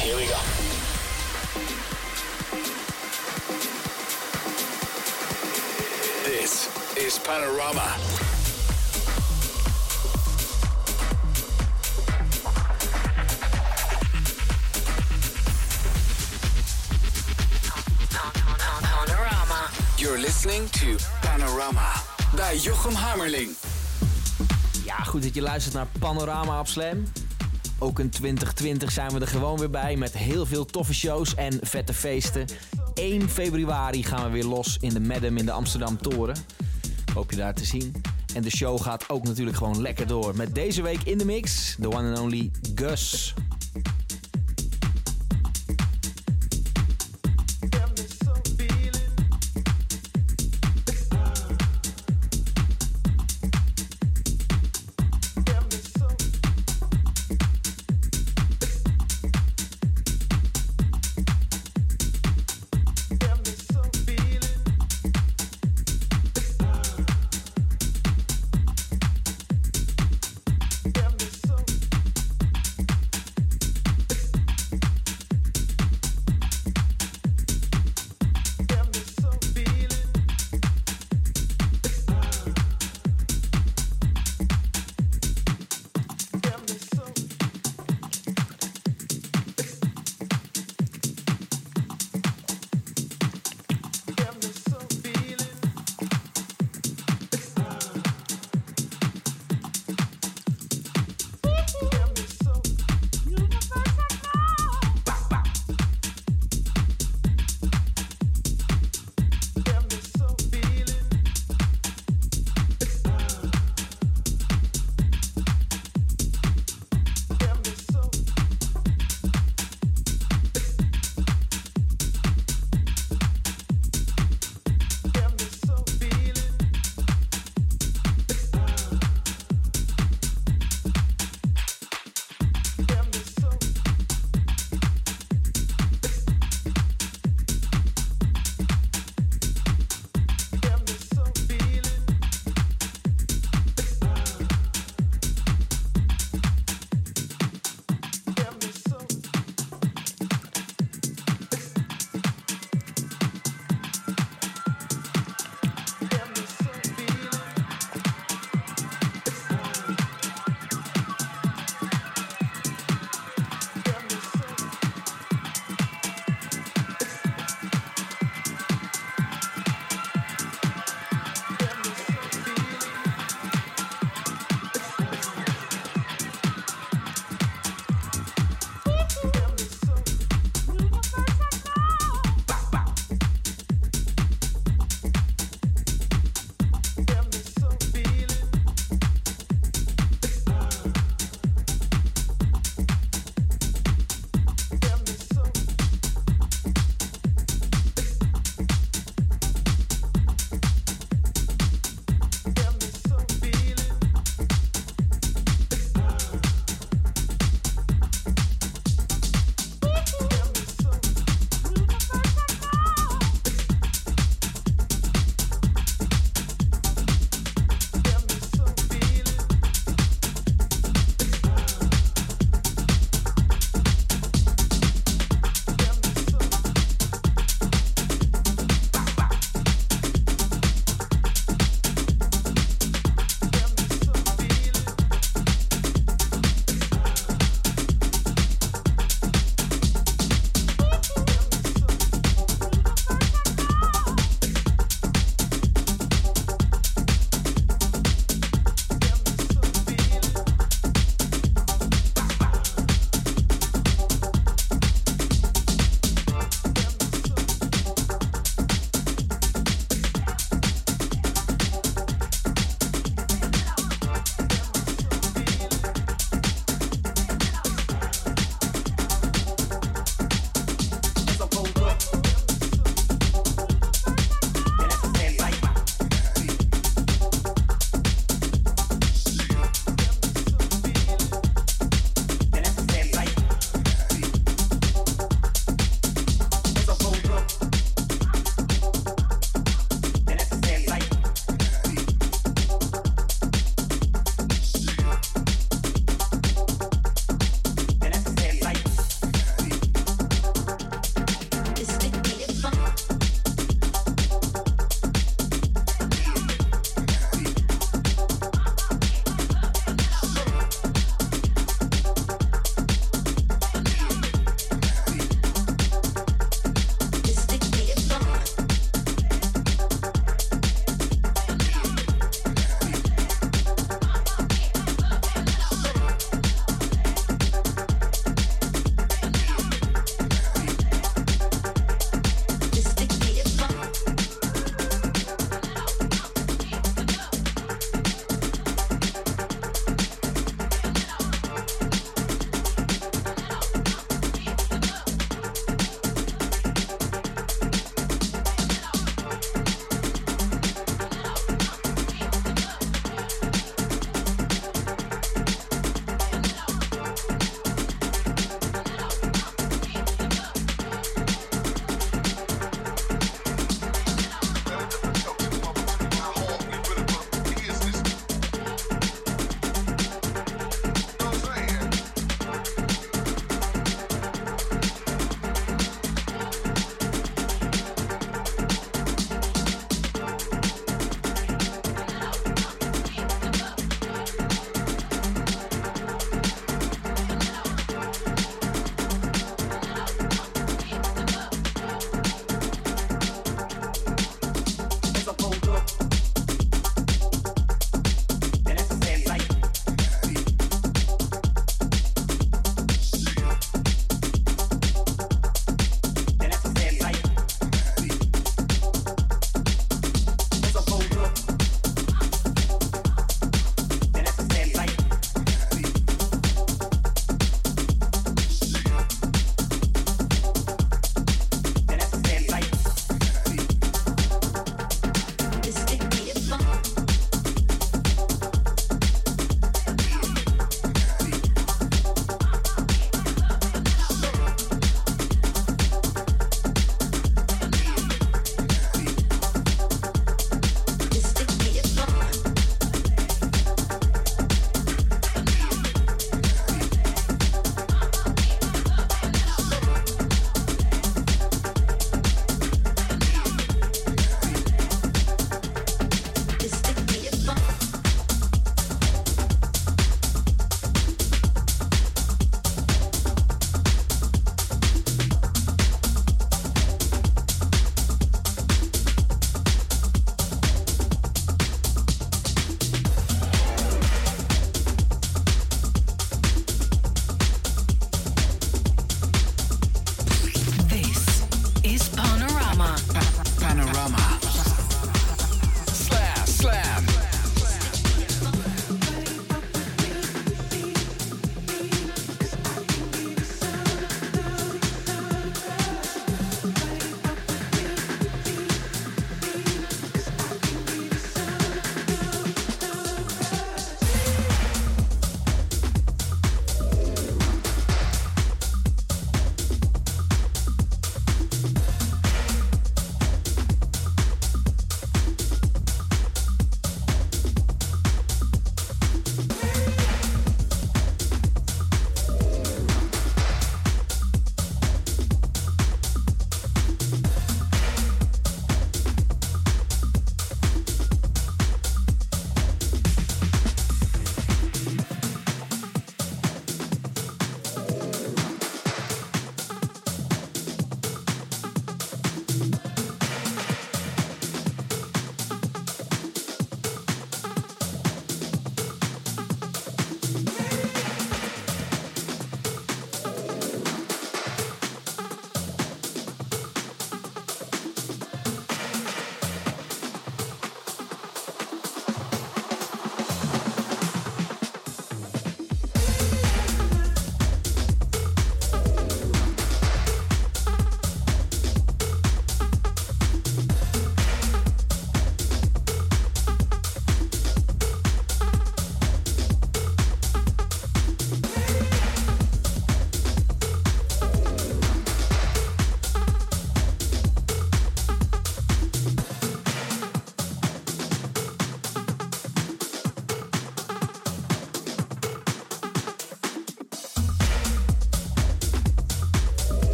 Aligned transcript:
Here 0.00 0.16
we 0.16 0.24
go. 0.24 0.40
This 6.24 6.96
is 6.96 7.18
Panorama. 7.18 7.96
You're 19.98 20.18
listening 20.18 20.70
to 20.70 20.96
Panorama 21.20 21.92
bij 22.34 22.56
Jochem 22.56 22.94
Hammerling. 22.94 23.56
Ja, 24.84 24.96
goed 24.96 25.22
dat 25.22 25.34
je 25.34 25.42
luistert 25.42 25.74
naar 25.74 25.86
Panorama 25.98 26.60
op 26.60 26.66
Slam. 26.66 27.04
Ook 27.82 27.98
in 27.98 28.10
2020 28.10 28.90
zijn 28.90 29.12
we 29.12 29.20
er 29.20 29.26
gewoon 29.26 29.58
weer 29.58 29.70
bij 29.70 29.96
met 29.96 30.12
heel 30.12 30.46
veel 30.46 30.64
toffe 30.64 30.94
shows 30.94 31.34
en 31.34 31.58
vette 31.62 31.94
feesten. 31.94 32.46
1 32.94 33.28
februari 33.28 34.04
gaan 34.04 34.24
we 34.24 34.30
weer 34.30 34.44
los 34.44 34.76
in 34.80 34.94
de 34.94 35.00
Madam 35.00 35.36
in 35.36 35.46
de 35.46 35.52
Amsterdam 35.52 35.96
Toren. 36.02 36.36
Hoop 37.14 37.30
je 37.30 37.36
daar 37.36 37.54
te 37.54 37.64
zien. 37.64 37.92
En 38.34 38.42
de 38.42 38.50
show 38.50 38.80
gaat 38.80 39.08
ook 39.08 39.24
natuurlijk 39.24 39.56
gewoon 39.56 39.80
lekker 39.80 40.06
door. 40.06 40.36
Met 40.36 40.54
deze 40.54 40.82
week 40.82 41.02
in 41.02 41.18
de 41.18 41.24
mix, 41.24 41.76
de 41.78 41.92
one 41.92 42.08
and 42.08 42.18
only 42.18 42.50
Gus. 42.74 43.34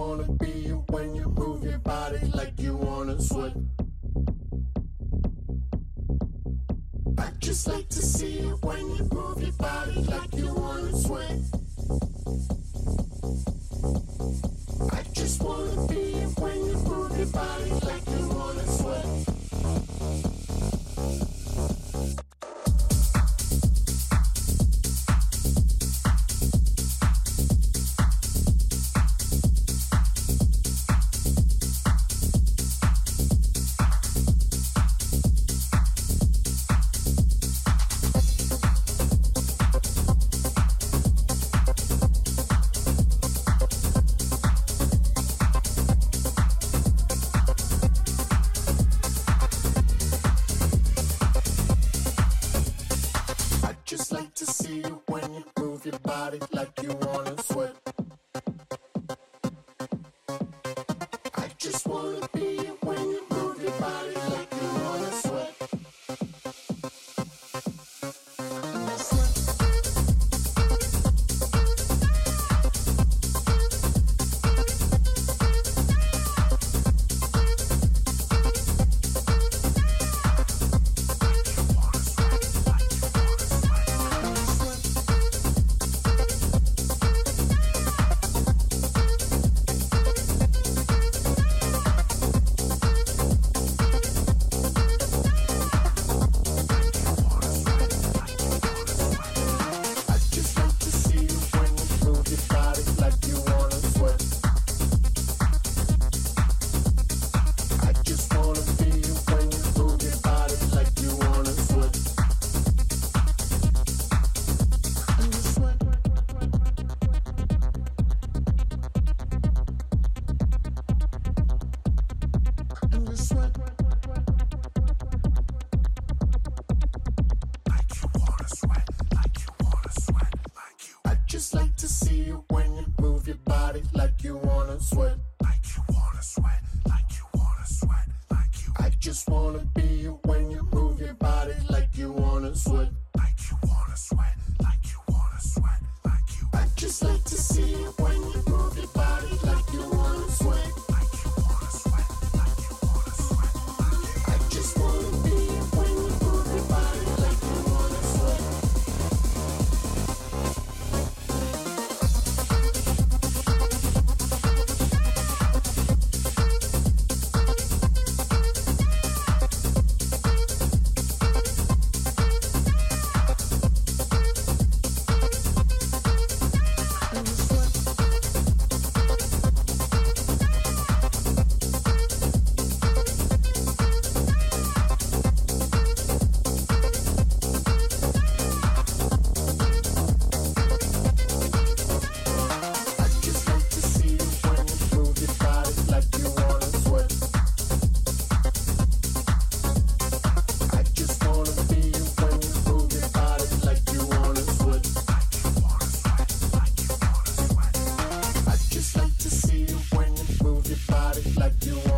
wanna 0.00 0.32
be 0.32 0.50
you 0.50 0.82
when 0.88 1.14
you 1.14 1.26
move 1.36 1.62
your 1.62 1.78
body 1.80 2.18
like 2.32 2.59
like 211.40 211.64
you 211.64 211.89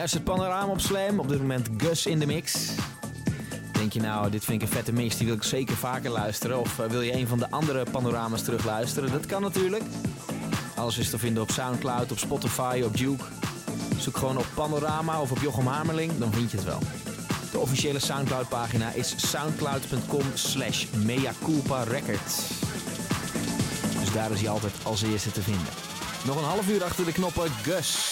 luistert 0.00 0.24
Panorama 0.24 0.72
op 0.72 0.80
Slam. 0.80 1.18
Op 1.18 1.28
dit 1.28 1.40
moment 1.40 1.68
Gus 1.76 2.06
in 2.06 2.18
de 2.18 2.26
mix. 2.26 2.68
Denk 3.72 3.92
je 3.92 4.00
nou, 4.00 4.30
dit 4.30 4.44
vind 4.44 4.62
ik 4.62 4.68
een 4.68 4.74
vette 4.74 4.92
mix, 4.92 5.16
die 5.16 5.26
wil 5.26 5.36
ik 5.36 5.42
zeker 5.42 5.76
vaker 5.76 6.10
luisteren. 6.10 6.60
Of 6.60 6.78
eh, 6.78 6.86
wil 6.86 7.00
je 7.00 7.12
een 7.12 7.26
van 7.26 7.38
de 7.38 7.50
andere 7.50 7.84
panorama's 7.90 8.42
terugluisteren? 8.42 9.12
Dat 9.12 9.26
kan 9.26 9.42
natuurlijk. 9.42 9.82
Alles 10.74 10.98
is 10.98 11.10
te 11.10 11.18
vinden 11.18 11.42
op 11.42 11.50
Soundcloud, 11.50 12.10
op 12.10 12.18
Spotify, 12.18 12.82
op 12.84 12.96
Duke. 12.96 13.24
Zoek 13.98 14.16
gewoon 14.16 14.36
op 14.36 14.46
Panorama 14.54 15.20
of 15.20 15.30
op 15.30 15.38
Jochem 15.38 15.66
Hamerling, 15.66 16.18
dan 16.18 16.32
vind 16.32 16.50
je 16.50 16.56
het 16.56 16.66
wel. 16.66 16.80
De 17.50 17.58
officiële 17.58 17.98
Soundcloud 17.98 18.48
pagina 18.48 18.92
is 18.92 19.14
soundcloud.com 19.30 20.24
slash 20.34 20.86
records. 21.86 22.48
Dus 24.00 24.12
daar 24.12 24.30
is 24.30 24.40
hij 24.40 24.48
altijd 24.48 24.72
als 24.82 25.02
eerste 25.02 25.30
te 25.30 25.42
vinden. 25.42 25.72
Nog 26.24 26.36
een 26.36 26.44
half 26.44 26.68
uur 26.68 26.84
achter 26.84 27.04
de 27.04 27.12
knoppen, 27.12 27.50
Gus. 27.62 28.09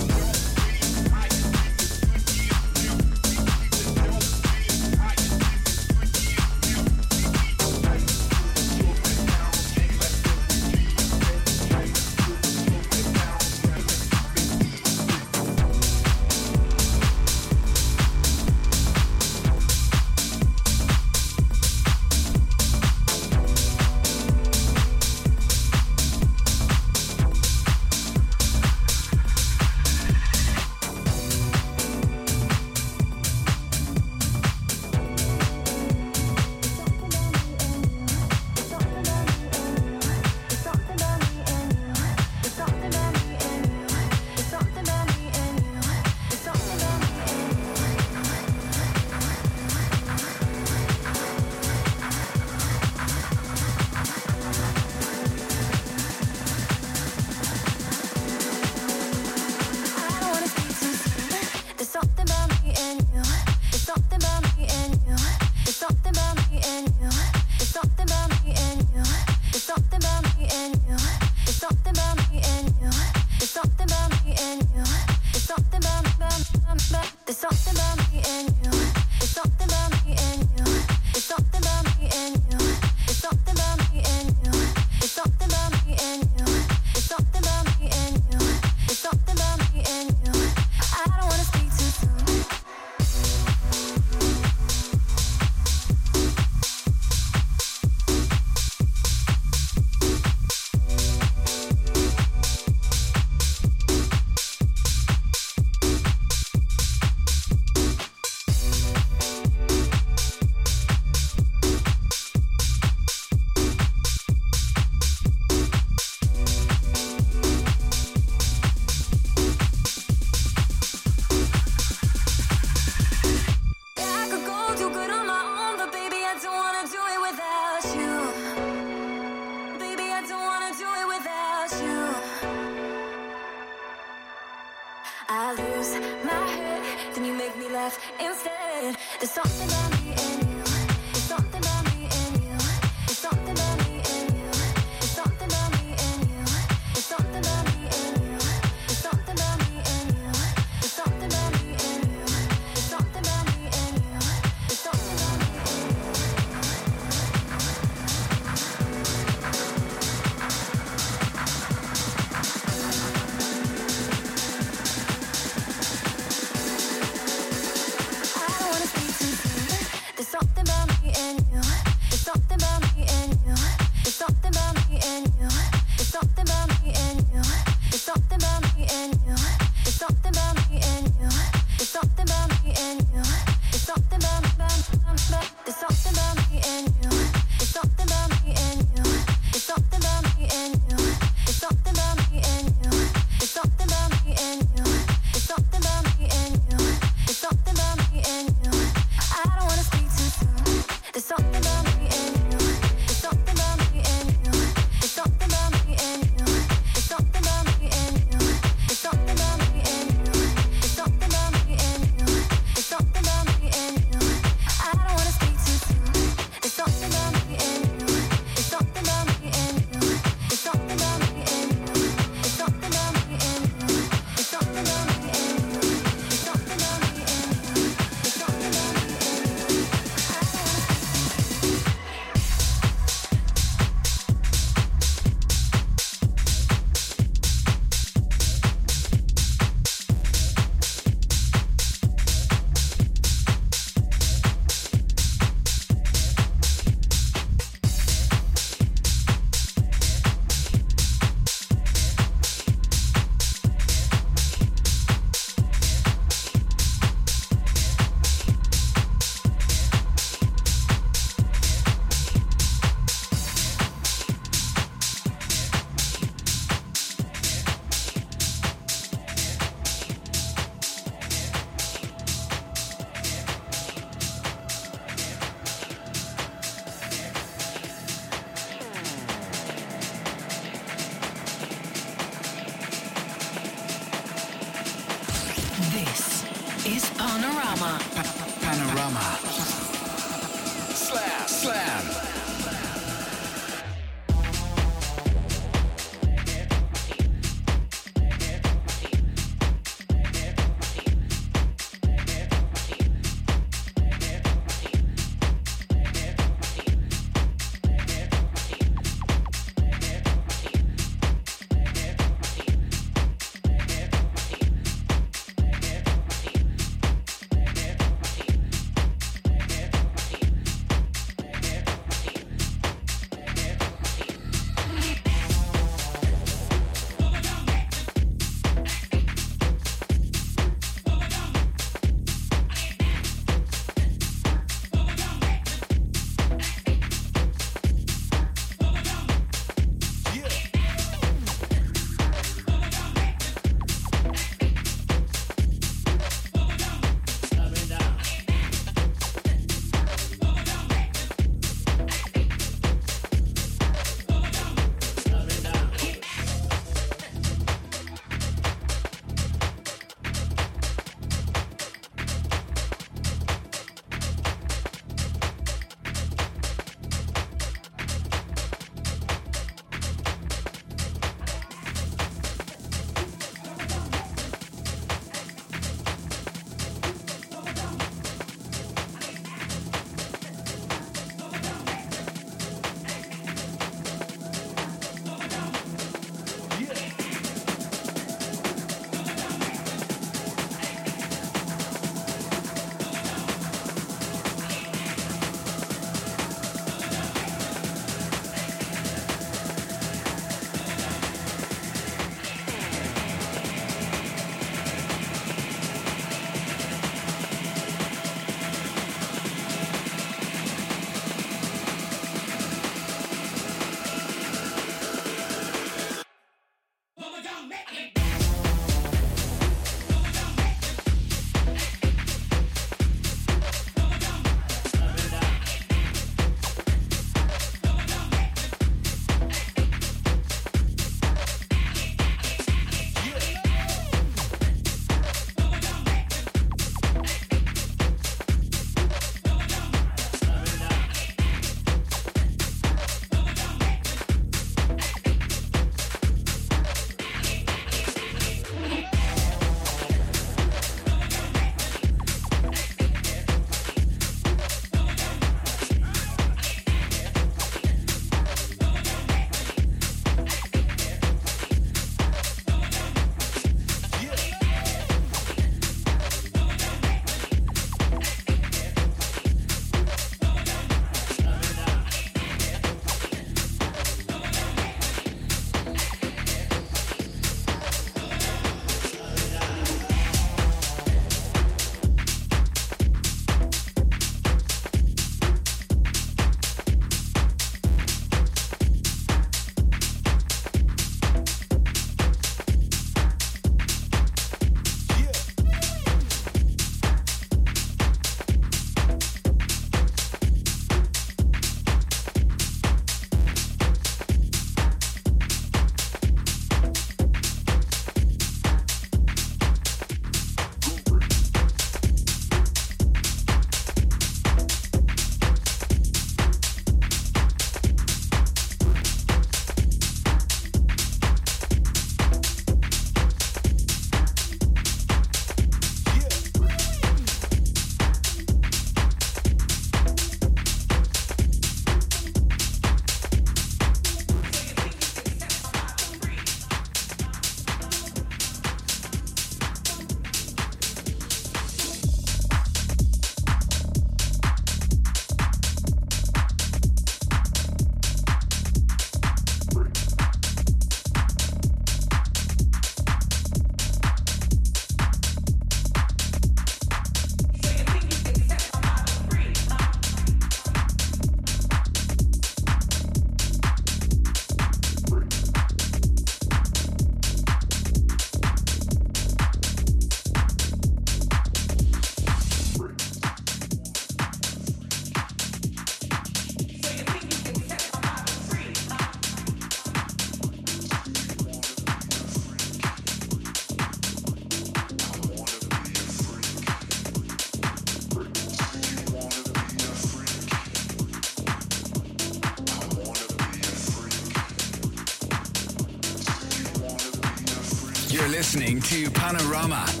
Listening 598.41 598.81
to 598.81 599.07
Panorama. 599.11 600.00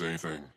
say 0.00 0.16
thing. 0.16 0.49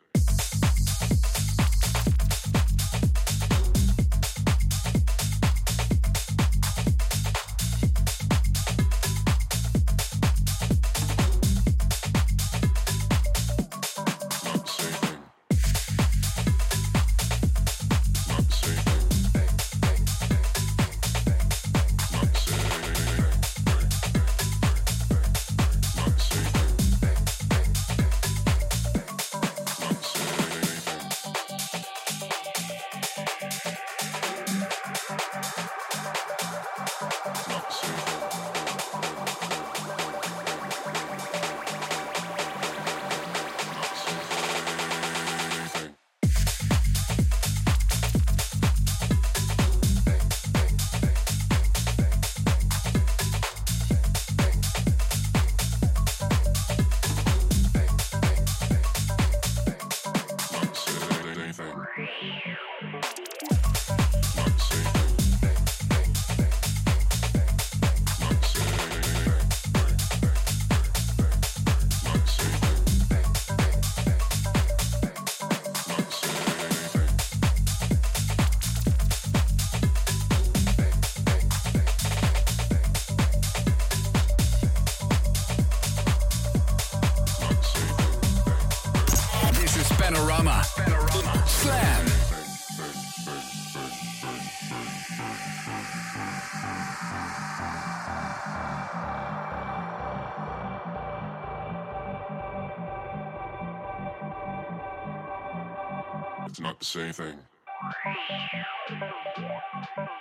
same 106.93 107.11
thing. 107.11 107.39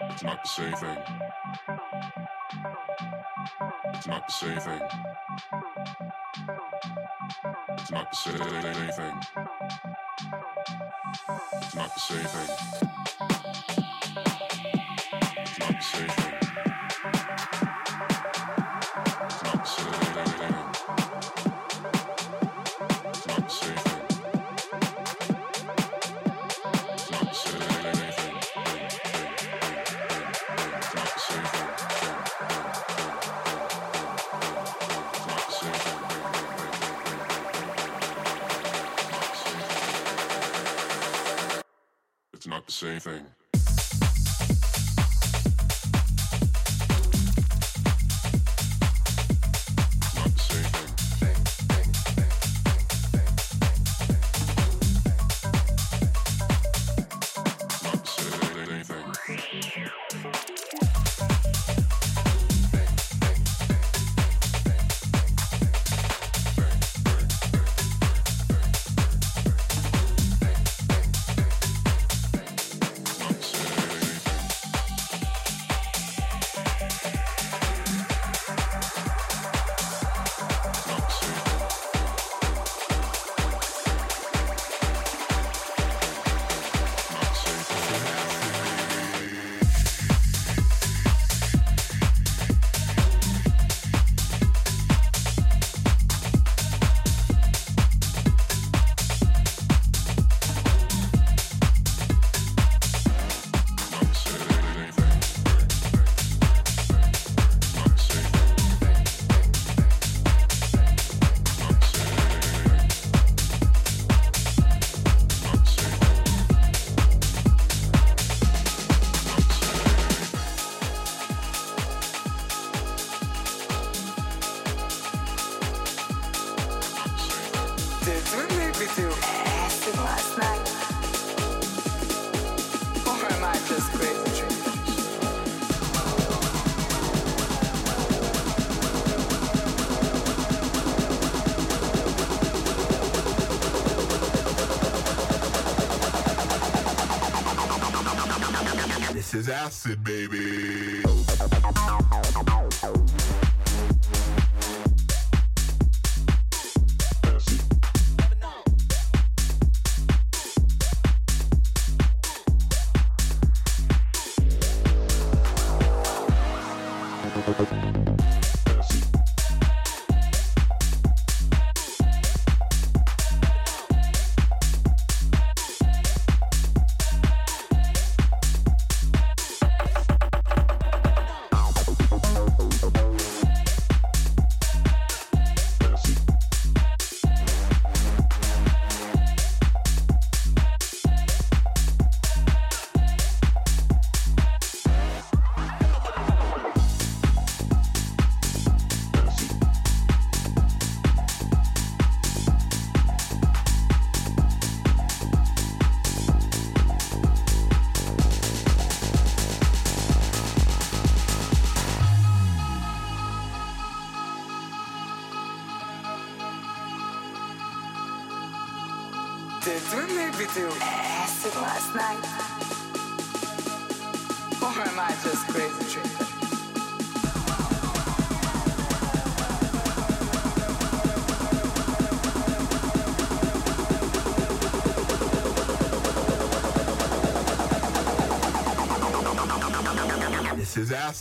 It's 0.08 0.22
not 0.22 0.42
the 0.42 0.48
same 0.48 0.72
thing. 0.72 0.98
It's 3.92 4.06
not 4.06 4.26
the 4.26 4.32
same 4.32 4.58
thing. 4.58 4.80
It's 7.72 7.90
not 7.92 8.10
the 8.10 8.16
same 8.16 8.38
thing. 8.38 9.20
It's 11.60 11.74
not 11.74 11.94
the 11.94 12.00
same 12.00 12.24
thing. 12.24 13.41
acid, 149.64 150.02
baby. 150.02 150.41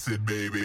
acid, 0.01 0.25
baby. 0.25 0.60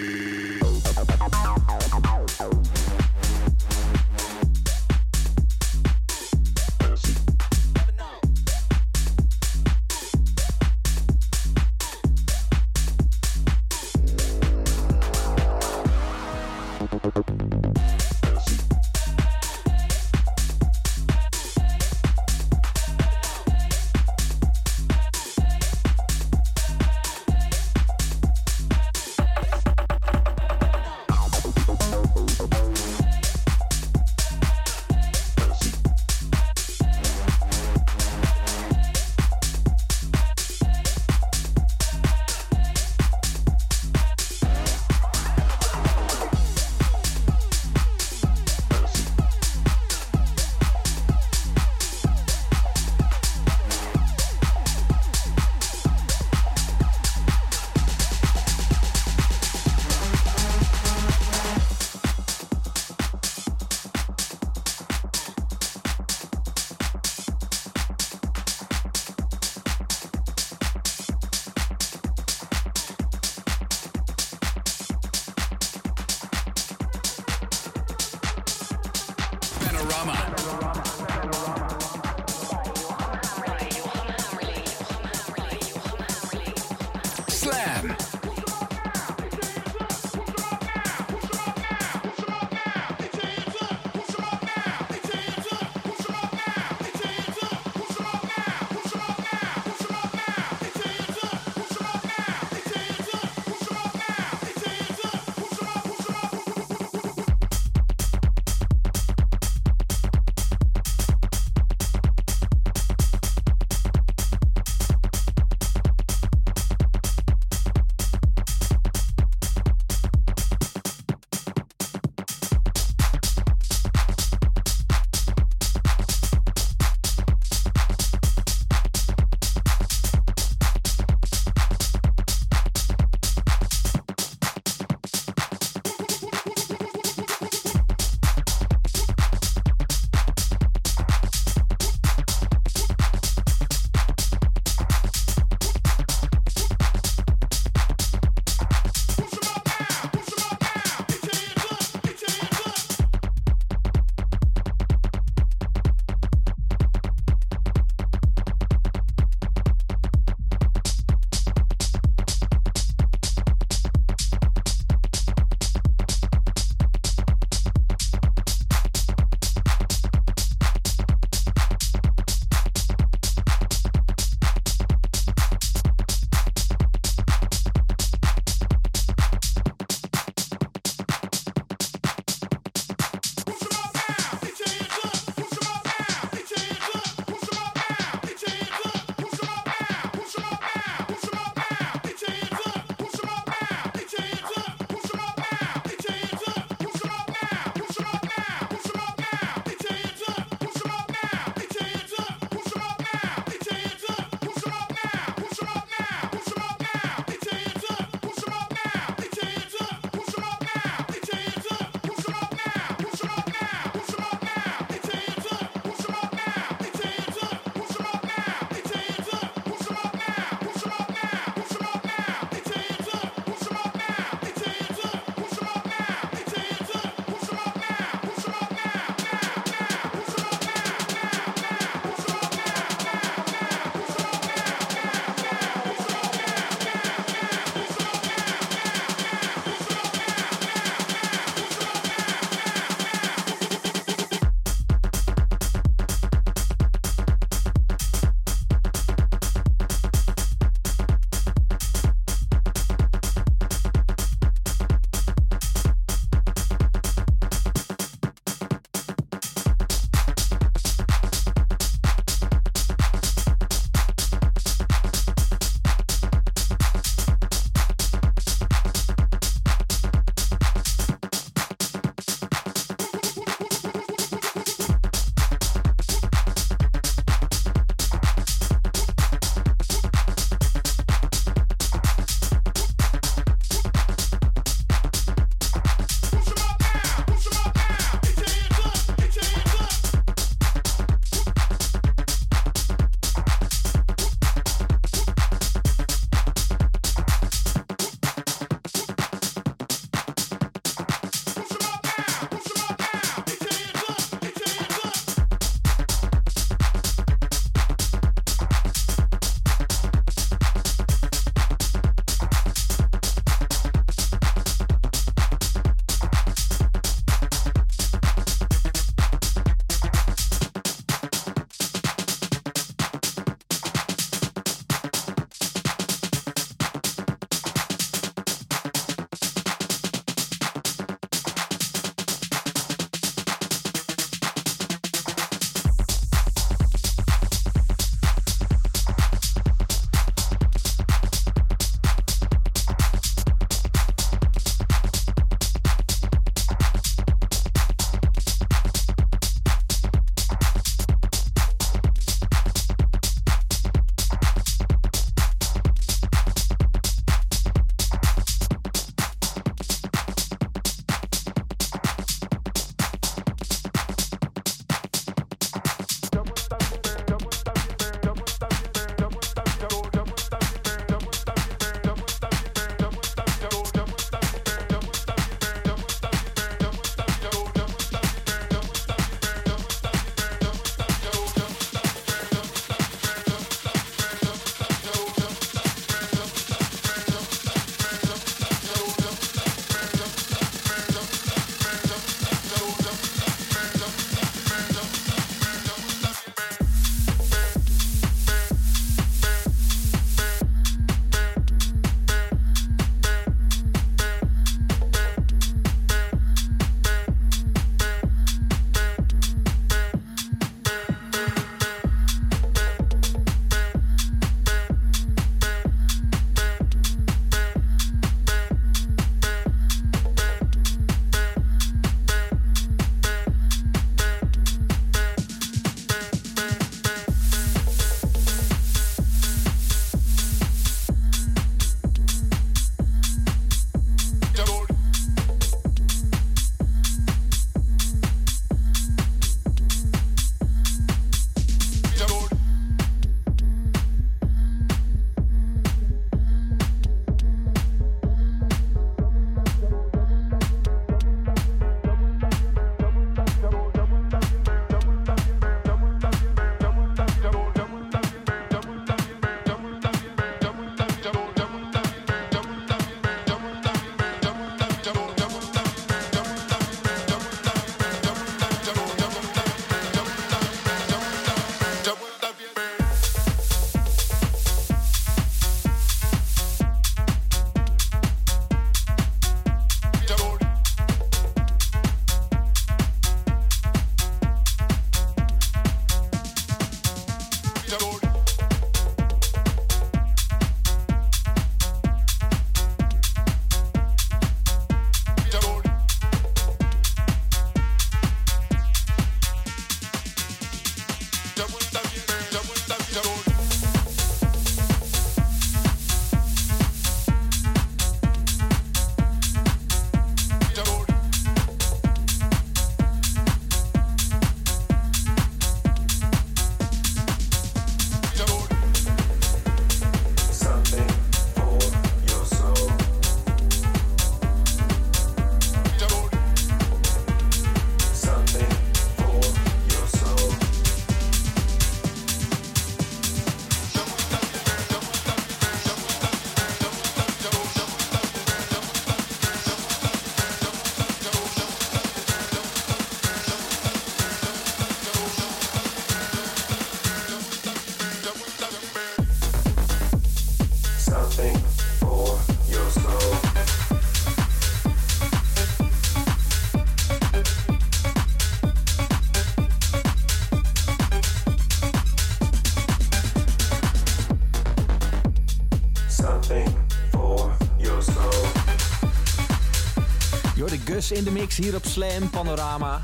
In 571.10 571.24
de 571.24 571.30
mix 571.30 571.56
hier 571.56 571.74
op 571.74 571.84
Slam 571.84 572.30
Panorama. 572.30 573.00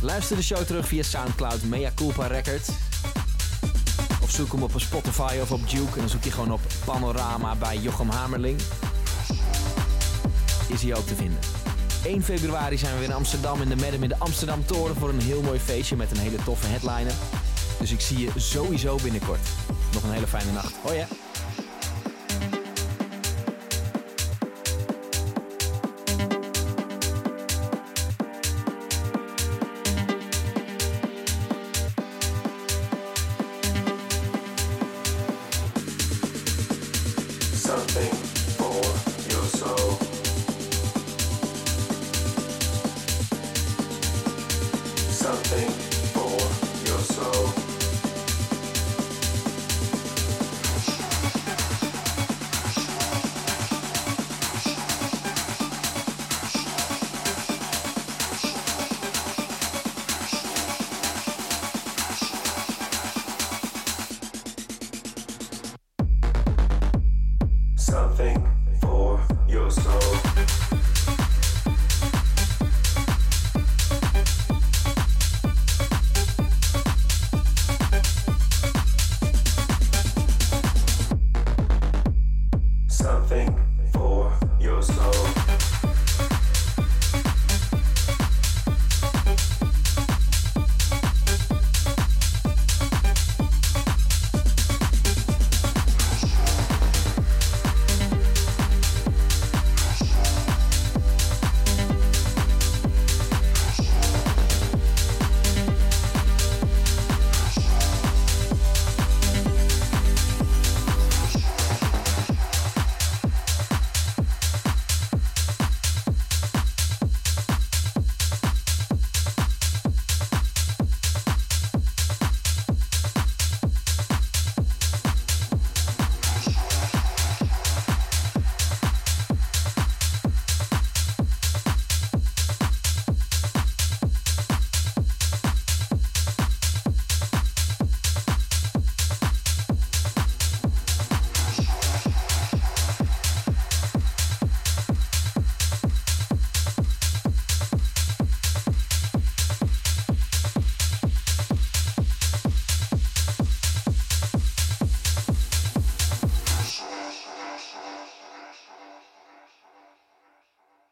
Luister 0.00 0.36
de 0.36 0.42
show 0.42 0.58
terug 0.58 0.86
via 0.86 1.02
Soundcloud 1.02 1.62
Mea 1.62 1.90
Culpa 1.94 2.26
Record. 2.26 2.68
Of 4.22 4.30
zoek 4.30 4.52
hem 4.52 4.62
op 4.62 4.72
Spotify 4.76 5.38
of 5.42 5.52
op 5.52 5.70
Duke. 5.70 5.92
En 5.92 5.98
dan 5.98 6.08
zoek 6.08 6.24
je 6.24 6.30
gewoon 6.30 6.52
op 6.52 6.60
Panorama 6.84 7.54
bij 7.54 7.76
Jochem 7.76 8.08
Hamerling. 8.08 8.60
Is 10.68 10.82
hij 10.82 10.94
ook 10.94 11.06
te 11.06 11.14
vinden. 11.14 11.38
1 12.04 12.22
februari 12.22 12.78
zijn 12.78 12.92
we 12.92 12.98
weer 12.98 13.08
in 13.08 13.14
Amsterdam 13.14 13.62
in 13.62 13.68
de 13.68 13.76
Madam 13.76 14.02
in 14.02 14.08
de 14.08 14.18
Amsterdam 14.18 14.66
Toren 14.66 14.96
voor 14.96 15.08
een 15.08 15.20
heel 15.20 15.42
mooi 15.42 15.58
feestje 15.58 15.96
met 15.96 16.10
een 16.10 16.18
hele 16.18 16.38
toffe 16.44 16.66
headliner. 16.66 17.12
Dus 17.78 17.90
ik 17.90 18.00
zie 18.00 18.18
je 18.18 18.30
sowieso 18.36 18.98
binnenkort. 19.02 19.48
Nog 19.92 20.02
een 20.02 20.12
hele 20.12 20.26
fijne 20.26 20.52
nacht. 20.52 20.74
Hoi 20.82 20.98
hè. 20.98 21.25